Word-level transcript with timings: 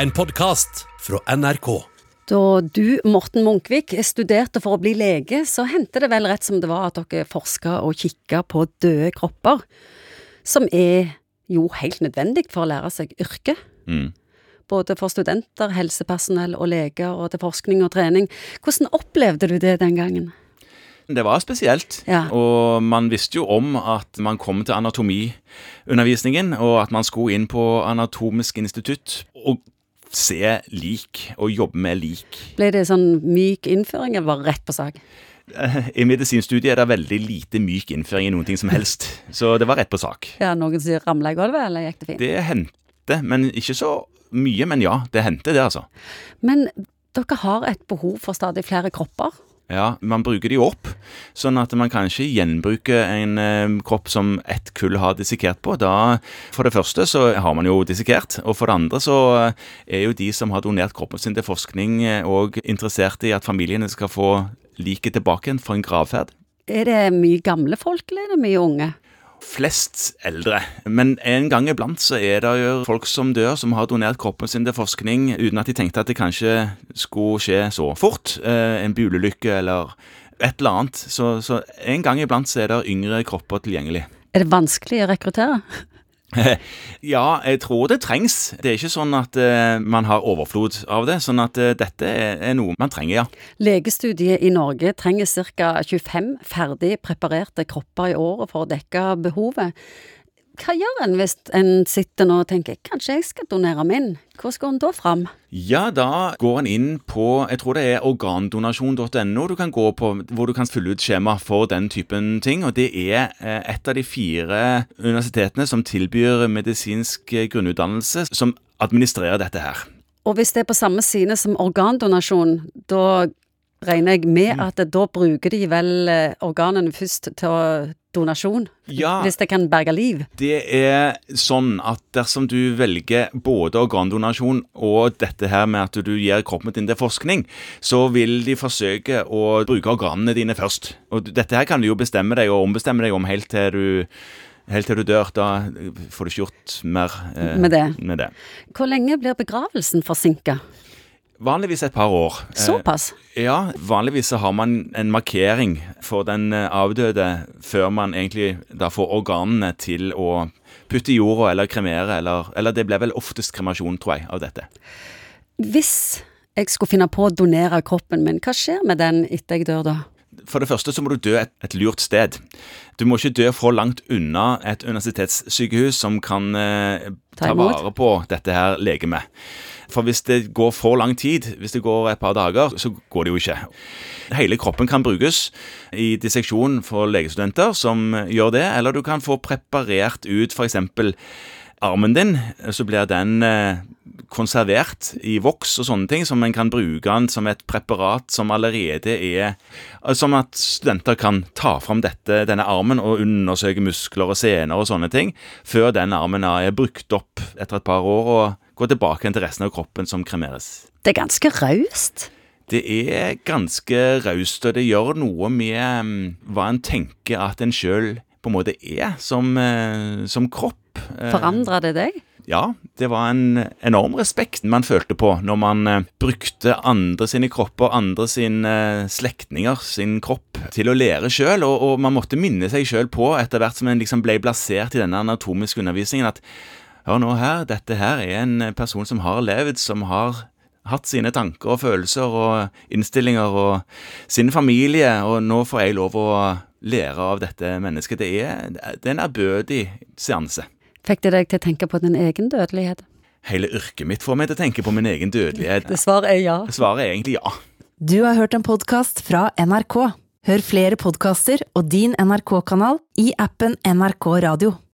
en 0.00 0.10
podkast 0.16 0.86
fra 1.04 1.18
NRK. 1.28 1.66
Da 2.30 2.60
du, 2.64 3.00
Morten 3.04 3.44
Munkvik, 3.44 3.92
studerte 4.06 4.62
for 4.64 4.78
å 4.78 4.80
bli 4.80 4.94
lege, 4.96 5.42
så 5.44 5.66
hendte 5.68 6.00
det 6.00 6.08
vel 6.08 6.24
rett 6.30 6.46
som 6.46 6.56
det 6.62 6.70
var 6.70 6.86
at 6.88 7.00
dere 7.10 7.26
forska 7.28 7.82
og 7.84 7.98
kikka 8.00 8.40
på 8.48 8.62
døde 8.80 9.10
kropper, 9.12 9.60
som 10.46 10.64
er 10.72 11.18
jo 11.52 11.66
helt 11.82 12.00
nødvendig 12.00 12.46
for 12.48 12.64
å 12.64 12.70
lære 12.70 12.88
seg 12.94 13.12
yrket. 13.20 13.60
Mm. 13.90 14.14
Både 14.72 14.96
for 14.96 15.12
studenter, 15.12 15.74
helsepersonell 15.76 16.54
og 16.56 16.70
leger, 16.72 17.10
og 17.12 17.34
til 17.34 17.42
forskning 17.42 17.82
og 17.84 17.92
trening. 17.92 18.30
Hvordan 18.64 18.88
opplevde 18.96 19.50
du 19.50 19.58
det 19.60 19.74
den 19.82 19.98
gangen? 19.98 20.30
Det 21.10 21.26
var 21.26 21.42
spesielt, 21.44 22.04
Ja. 22.06 22.30
og 22.30 22.80
man 22.82 23.10
visste 23.10 23.36
jo 23.36 23.44
om 23.50 23.76
at 23.76 24.16
man 24.18 24.38
kom 24.38 24.64
til 24.64 24.72
anatomiundervisningen, 24.78 26.54
og 26.54 26.82
at 26.86 26.90
man 26.90 27.04
skulle 27.04 27.34
inn 27.34 27.48
på 27.48 27.82
Anatomisk 27.84 28.56
institutt 28.62 29.26
og 29.34 29.58
se 30.12 30.56
lik, 30.74 31.26
og 31.38 31.52
jobbe 31.54 31.78
med 31.78 32.00
lik. 32.02 32.38
Ble 32.58 32.70
det 32.74 32.86
sånn 32.88 33.20
myk 33.24 33.68
innføring, 33.70 34.16
eller 34.16 34.28
var 34.28 34.42
det 34.42 34.52
rett 34.54 34.64
på 34.66 34.74
sak? 34.74 35.00
Eh, 35.54 35.90
I 35.98 36.06
medisinstudiet 36.06 36.72
er 36.72 36.80
det 36.82 36.88
veldig 36.90 37.18
lite 37.24 37.62
myk 37.62 37.90
innføring 37.94 38.28
i 38.28 38.34
noen 38.34 38.46
ting 38.48 38.58
som 38.60 38.70
helst, 38.72 39.08
så 39.34 39.56
det 39.58 39.68
var 39.70 39.80
rett 39.80 39.90
på 39.90 40.00
sak. 40.00 40.32
Ja, 40.42 40.54
noen 40.58 40.82
som 40.82 41.02
ramla 41.06 41.34
i 41.34 41.38
gulvet, 41.38 41.66
eller 41.66 41.88
gikk 41.88 42.00
det 42.00 42.08
fint? 42.12 42.22
Det 42.22 42.46
hendte, 42.46 43.20
men 43.22 43.50
ikke 43.50 43.76
så 43.78 43.92
mye, 44.30 44.66
men 44.70 44.82
ja, 44.84 45.00
det 45.14 45.24
hendte 45.26 45.54
det, 45.54 45.62
altså. 45.62 45.86
Men 46.46 46.68
dere 47.16 47.38
har 47.42 47.66
et 47.66 47.82
behov 47.90 48.20
for 48.22 48.38
stadig 48.38 48.62
flere 48.66 48.92
kropper. 48.94 49.34
Ja, 49.70 49.94
man 50.02 50.24
bruker 50.26 50.50
de 50.50 50.58
opp, 50.58 50.88
sånn 51.38 51.58
at 51.60 51.70
man 51.78 51.92
kan 51.92 52.08
ikke 52.10 52.26
gjenbruke 52.26 52.96
en 53.06 53.38
eh, 53.38 53.76
kropp 53.86 54.10
som 54.10 54.32
ett 54.50 54.72
kull 54.74 54.98
har 54.98 55.14
dissekert 55.18 55.60
på. 55.62 55.76
Da, 55.78 56.18
for 56.50 56.66
det 56.66 56.74
første 56.74 57.06
så 57.06 57.28
har 57.38 57.54
man 57.54 57.68
jo 57.68 57.78
dissekert, 57.86 58.40
og 58.42 58.58
for 58.58 58.66
det 58.66 58.78
andre 58.80 59.02
så 59.04 59.18
eh, 59.38 59.68
er 59.86 60.08
jo 60.08 60.16
de 60.18 60.32
som 60.34 60.50
har 60.50 60.64
donert 60.66 60.96
kroppen 60.98 61.22
sin 61.22 61.38
til 61.38 61.46
forskning 61.46 62.00
òg 62.26 62.58
interessert 62.64 63.22
i 63.22 63.34
at 63.36 63.46
familiene 63.46 63.88
skal 63.92 64.10
få 64.10 64.30
liket 64.80 65.14
tilbake 65.14 65.48
igjen 65.50 65.62
for 65.62 65.78
en 65.78 65.86
gravferd. 65.86 66.34
Er 66.70 66.86
det 66.86 67.00
mye 67.14 67.38
gamle 67.42 67.78
folk, 67.78 68.10
eller 68.10 68.26
er 68.26 68.34
det 68.34 68.42
mye 68.42 68.60
unge? 68.60 68.90
Flest 69.40 70.12
eldre, 70.26 70.60
men 70.84 71.14
en 71.26 71.48
gang 71.50 71.68
iblant 71.70 72.00
så 72.00 72.18
er 72.20 72.42
det 72.44 72.52
jo 72.60 72.72
folk 72.86 73.06
som 73.08 73.32
dør, 73.36 73.56
som 73.58 73.72
har 73.76 73.88
donert 73.90 74.18
kroppen 74.20 74.48
sin 74.50 74.66
til 74.66 74.76
forskning 74.76 75.30
uten 75.40 75.60
at 75.60 75.70
de 75.70 75.74
tenkte 75.76 76.02
at 76.02 76.10
det 76.10 76.18
kanskje 76.18 76.54
skulle 76.94 77.40
skje 77.42 77.62
så 77.74 77.90
fort. 77.98 78.36
Eh, 78.44 78.84
en 78.84 78.94
bilulykke 78.96 79.58
eller 79.62 79.94
et 80.40 80.60
eller 80.60 80.82
annet. 80.82 80.96
Så, 80.96 81.38
så 81.44 81.62
en 81.84 82.04
gang 82.04 82.20
iblant 82.20 82.48
så 82.48 82.64
er 82.64 82.72
det 82.72 82.82
yngre 82.92 83.22
kropper 83.28 83.64
tilgjengelig. 83.64 84.04
Er 84.30 84.44
det 84.44 84.52
vanskelig 84.52 85.04
å 85.04 85.10
rekruttere? 85.10 85.60
Ja, 87.00 87.40
jeg 87.46 87.62
tror 87.64 87.88
det 87.88 88.02
trengs. 88.04 88.52
Det 88.60 88.68
er 88.68 88.76
ikke 88.76 88.92
sånn 88.92 89.14
at 89.16 89.36
uh, 89.40 89.80
man 89.80 90.04
har 90.08 90.24
overflod 90.26 90.82
av 90.92 91.08
det. 91.08 91.18
Sånn 91.24 91.40
at 91.42 91.56
uh, 91.60 91.72
dette 91.78 92.06
er, 92.06 92.52
noe 92.58 92.76
man 92.80 92.92
trenger, 92.92 93.22
ja. 93.22 93.26
Legestudiet 93.62 94.44
i 94.44 94.52
Norge 94.52 94.92
trenger 94.98 95.28
ca. 95.56 95.72
25 95.80 96.34
ferdig 96.46 96.98
preparerte 97.04 97.64
kropper 97.68 98.12
i 98.12 98.18
året 98.18 98.52
for 98.52 98.66
å 98.66 98.70
dekke 98.70 99.06
behovet. 99.24 99.76
Hva 100.58 100.74
gjør 100.74 101.04
en 101.04 101.14
hvis 101.16 101.36
en 101.56 101.68
sitter 101.88 102.26
nå 102.28 102.40
og 102.42 102.48
tenker 102.50 102.78
kanskje 102.86 103.16
jeg 103.18 103.26
skal 103.28 103.46
donere 103.50 103.84
min? 103.86 104.08
Hvor 104.40 104.52
skal 104.54 104.74
en 104.74 104.80
da 104.82 104.90
fram? 104.94 105.26
Ja, 105.50 105.90
da 105.94 106.34
går 106.40 106.58
en 106.60 106.68
inn 106.68 106.88
på 107.06 107.44
jeg 107.50 107.60
tror 107.62 107.78
det 107.78 107.84
er 107.86 108.06
organdonasjon.no 108.06 109.46
du 109.50 109.54
kan 109.58 109.72
gå 109.74 109.86
på, 109.96 110.12
hvor 110.30 110.50
du 110.50 110.54
kan 110.56 110.68
fylle 110.68 110.94
ut 110.94 111.04
skjema 111.04 111.36
for 111.40 111.70
den 111.70 111.88
typen 111.92 112.40
ting. 112.44 112.64
Og 112.66 112.74
det 112.76 112.90
er 112.90 113.30
eh, 113.40 113.62
et 113.74 113.88
av 113.88 113.96
de 113.96 114.04
fire 114.04 114.60
universitetene 114.98 115.66
som 115.70 115.84
tilbyr 115.86 116.48
medisinsk 116.50 117.32
eh, 117.32 117.48
grunnutdannelse, 117.52 118.26
som 118.32 118.56
administrerer 118.82 119.40
dette 119.40 119.62
her. 119.62 119.86
Og 120.28 120.36
hvis 120.36 120.52
det 120.52 120.64
er 120.64 120.68
på 120.68 120.76
samme 120.76 121.02
side 121.02 121.36
som 121.40 121.56
organdonasjon, 121.60 122.58
da 122.90 123.28
regner 123.86 124.18
jeg 124.18 124.28
med 124.28 124.60
at 124.60 124.80
da 124.92 125.06
bruker 125.08 125.52
de 125.54 125.64
vel 125.70 126.08
eh, 126.12 126.34
organene 126.44 126.92
først 126.92 127.30
til 127.40 127.94
donasjon? 128.14 128.64
Ja. 128.90 129.20
Hvis 129.22 129.38
det 129.38 129.46
kan 129.52 129.68
berge 129.70 129.92
liv? 129.94 130.24
Det 130.40 130.56
er 130.74 131.14
sånn 131.38 131.76
at 131.86 132.02
dersom 132.16 132.48
du 132.50 132.74
velger 132.78 133.30
både 133.32 133.78
organdonasjon 133.84 134.64
og 134.74 135.16
dette 135.22 135.46
her 135.52 135.68
med 135.70 135.86
at 135.86 136.00
du 136.04 136.12
gir 136.18 136.42
kroppen 136.42 136.74
din 136.74 136.90
til 136.90 136.98
forskning, 136.98 137.44
så 137.80 138.08
vil 138.10 138.40
de 138.48 138.58
forsøke 138.58 139.22
å 139.30 139.62
bruke 139.68 139.94
organene 139.94 140.34
dine 140.34 140.58
først. 140.58 140.96
Og 141.14 141.30
dette 141.30 141.54
her 141.56 141.68
kan 141.70 141.80
du 141.80 141.86
jo 141.92 141.98
bestemme 141.98 142.34
deg 142.38 142.50
og 142.50 142.66
ombestemme 142.66 143.06
deg 143.06 143.14
om 143.14 143.28
helt 143.30 143.46
til 143.54 143.70
du, 143.78 143.86
helt 144.74 144.90
til 144.90 144.98
du 144.98 145.06
dør. 145.06 145.30
Da 145.32 145.48
får 146.10 146.26
du 146.26 146.34
ikke 146.34 146.42
gjort 146.42 146.76
mer 146.84 147.14
eh, 147.36 147.54
Med 147.62 147.70
det. 147.78 147.84
med 148.02 148.24
det. 148.24 148.32
Hvor 148.74 148.90
lenge 148.90 149.20
blir 149.22 149.38
begravelsen 149.38 150.02
forsinka? 150.02 150.58
Vanligvis 151.40 151.82
et 151.82 151.92
par 151.94 152.12
år. 152.12 152.34
Eh, 152.50 152.60
Såpass? 152.60 153.14
Ja, 153.36 153.72
vanligvis 153.76 154.30
har 154.36 154.52
man 154.52 154.90
en 154.94 155.10
markering 155.10 155.78
for 156.04 156.26
den 156.28 156.52
eh, 156.52 156.68
avdøde 156.68 157.46
før 157.64 157.88
man 157.88 158.12
egentlig 158.12 158.58
da 158.68 158.90
får 158.92 159.08
organene 159.20 159.72
til 159.80 160.12
å 160.12 160.50
putte 160.92 161.14
i 161.14 161.16
jorda 161.16 161.52
eller 161.54 161.70
kremere, 161.70 162.18
eller, 162.20 162.50
eller 162.56 162.76
det 162.76 162.84
blir 162.86 163.00
vel 163.00 163.16
oftest 163.16 163.54
kremasjon, 163.56 163.96
tror 164.02 164.18
jeg, 164.18 164.28
av 164.28 164.42
dette. 164.44 164.66
Hvis 165.56 166.20
jeg 166.58 166.68
skulle 166.68 166.92
finne 166.92 167.08
på 167.08 167.24
å 167.28 167.32
donere 167.32 167.80
kroppen 167.88 168.24
min, 168.26 168.40
hva 168.44 168.52
skjer 168.52 168.84
med 168.84 169.00
den 169.00 169.24
etter 169.30 169.62
jeg 169.62 169.70
dør 169.70 169.86
da? 169.86 169.96
For 170.50 170.62
det 170.62 170.68
første 170.70 170.92
så 170.92 171.02
må 171.02 171.12
du 171.12 171.20
dø 171.22 171.36
et, 171.38 171.52
et 171.64 171.76
lurt 171.78 172.02
sted. 172.02 172.40
Du 172.98 173.06
må 173.06 173.16
ikke 173.16 173.36
dø 173.38 173.50
for 173.54 173.74
langt 173.74 174.02
unna 174.10 174.58
et 174.66 174.84
universitetssykehus 174.84 176.00
som 176.02 176.18
kan 176.24 176.54
eh, 176.58 177.10
Ta 177.38 177.54
vare 177.56 177.92
på 177.94 178.08
dette 178.28 178.52
her 178.52 178.80
legemet. 178.82 179.30
For 179.90 180.06
hvis 180.06 180.22
det 180.26 180.52
går 180.54 180.70
for 180.74 180.98
lang 180.98 181.16
tid, 181.18 181.48
hvis 181.58 181.72
det 181.74 181.82
går 181.82 182.10
et 182.12 182.20
par 182.20 182.34
dager, 182.36 182.76
så 182.78 182.92
går 183.10 183.26
det 183.26 183.32
jo 183.32 183.40
ikke. 183.40 183.56
Hele 184.38 184.58
kroppen 184.60 184.86
kan 184.86 185.02
brukes 185.02 185.48
i 185.92 186.14
disseksjon 186.20 186.80
for 186.86 187.10
legestudenter 187.10 187.74
som 187.74 188.12
gjør 188.30 188.54
det, 188.54 188.66
eller 188.78 188.94
du 188.94 189.02
kan 189.02 189.22
få 189.22 189.40
preparert 189.42 190.26
ut 190.26 190.54
f.eks. 190.54 190.76
armen 191.80 192.14
din, 192.14 192.36
så 192.70 192.84
blir 192.84 193.08
den 193.08 193.42
eh, 193.42 193.80
konservert 194.30 195.12
i 195.26 195.38
voks 195.42 195.78
og 195.80 195.88
sånne 195.88 196.10
ting, 196.10 196.24
som 196.28 196.42
en 196.44 196.54
kan 196.54 196.70
bruke 196.72 197.08
den 197.08 197.28
som 197.32 197.48
et 197.50 197.62
preparat 197.70 198.30
som 198.30 198.52
allerede 198.54 199.16
er 199.16 199.56
Som 200.16 200.34
at 200.38 200.54
studenter 200.56 201.16
kan 201.18 201.44
ta 201.54 201.78
fram 201.80 202.00
dette, 202.04 202.44
denne 202.48 202.64
armen 202.64 203.00
og 203.00 203.20
undersøke 203.24 203.82
muskler 203.84 204.32
og 204.32 204.38
sener 204.38 204.76
og 204.76 204.88
sånne 204.88 205.10
ting, 205.10 205.34
før 205.64 205.90
den 205.92 206.14
armen 206.16 206.44
er 206.44 206.70
brukt 206.70 207.12
opp 207.12 207.42
etter 207.56 207.80
et 207.80 207.86
par 207.86 208.06
år 208.06 208.34
og 208.34 208.44
går 208.80 208.94
tilbake 208.94 209.32
til 209.32 209.42
resten 209.44 209.66
av 209.66 209.74
kroppen 209.74 210.06
som 210.08 210.24
kremeres. 210.24 210.90
Det 211.02 211.12
er 211.12 211.20
ganske 211.20 211.50
raust. 211.60 212.30
Det 212.70 212.80
er 212.86 213.34
ganske 213.42 214.00
raust, 214.22 214.64
og 214.64 214.76
det 214.76 214.86
gjør 214.86 215.16
noe 215.18 215.48
med 215.50 216.06
mm, 216.06 216.26
hva 216.54 216.68
en 216.70 216.78
tenker 216.78 217.40
at 217.42 217.60
en 217.64 217.74
sjøl 217.74 218.20
på 218.40 218.50
en 218.50 218.56
måte 218.56 218.74
er 218.80 219.16
som, 219.20 219.56
eh, 219.58 220.26
som 220.26 220.48
kropp. 220.50 220.98
Eh, 221.18 221.30
Forandra 221.30 221.80
det 221.80 221.94
deg? 221.96 222.20
Ja, 222.48 222.74
det 222.98 223.10
var 223.12 223.30
en 223.30 223.68
enorm 223.84 224.16
respekt 224.18 224.64
man 224.64 224.82
følte 224.82 225.14
på 225.14 225.36
når 225.44 225.58
man 225.60 225.86
eh, 225.86 226.06
brukte 226.18 226.74
andre 226.88 227.28
sine 227.30 227.50
kropper, 227.52 227.92
andre 227.94 228.26
sine 228.26 228.74
slektninger 229.12 229.80
sin 229.84 230.18
kropp, 230.24 230.58
til 230.74 230.90
å 230.90 230.96
lære 230.96 231.30
sjøl, 231.30 231.64
og, 231.66 231.84
og 231.84 232.00
man 232.00 232.16
måtte 232.16 232.40
minne 232.40 232.70
seg 232.72 232.88
sjøl 232.88 233.10
på, 233.12 233.34
etter 233.38 233.62
hvert 233.62 233.78
som 233.78 233.90
en 233.92 234.00
liksom 234.00 234.24
ble 234.24 234.40
plassert 234.42 234.96
i 234.96 235.02
denne 235.02 235.20
anatomiske 235.20 235.82
undervisningen, 235.82 236.26
at 236.26 236.40
hør 237.06 237.20
nå 237.22 237.36
her, 237.40 237.66
dette 237.68 238.00
her 238.00 238.24
er 238.24 238.42
en 238.42 238.72
person 238.76 239.06
som 239.08 239.22
har 239.24 239.44
levd, 239.44 239.78
som 239.80 240.08
har 240.08 240.46
hatt 240.88 241.06
sine 241.06 241.30
tanker 241.34 241.74
og 241.74 241.82
følelser 241.82 242.34
og 242.34 242.92
innstillinger 242.92 243.56
og 243.62 244.00
sin 244.30 244.50
familie, 244.52 245.12
og 245.22 245.42
nå 245.44 245.62
får 245.68 245.84
jeg 245.84 245.96
lov 246.00 246.16
å 246.16 246.28
lære 246.80 247.30
av 247.32 247.40
dette 247.42 247.76
mennesket. 247.82 248.20
Det 248.20 248.30
er, 248.42 248.70
det 248.72 249.06
er 249.06 249.14
en 249.14 249.24
ærbødig 249.26 249.82
seanse. 250.20 250.66
Fikk 251.06 251.24
det 251.24 251.32
deg 251.34 251.48
til 251.50 251.60
å 251.60 251.64
tenke 251.64 251.88
på 251.90 252.00
din 252.02 252.16
egen 252.18 252.50
dødelighet? 252.52 253.04
Hele 253.48 253.70
yrket 253.72 254.08
mitt 254.08 254.24
får 254.24 254.36
meg 254.36 254.50
til 254.50 254.58
å 254.58 254.60
tenke 254.60 254.84
på 254.84 254.92
min 254.92 255.08
egen 255.08 255.32
dødelighet. 255.32 255.88
Det 255.88 256.00
svaret 256.00 256.28
er 256.34 256.42
ja. 256.42 256.58
Svaret 256.72 257.06
er 257.06 257.14
egentlig 257.14 257.38
ja. 257.38 257.54
Du 258.00 258.20
har 258.24 258.36
hørt 258.36 258.56
en 258.56 258.64
podkast 258.64 259.24
fra 259.24 259.48
NRK. 259.60 259.96
Hør 260.48 260.62
flere 260.64 260.96
podkaster 261.00 261.60
og 261.76 261.88
din 261.92 262.14
NRK-kanal 262.16 263.00
i 263.20 263.30
appen 263.40 263.76
NRK 263.84 264.30
Radio. 264.44 264.76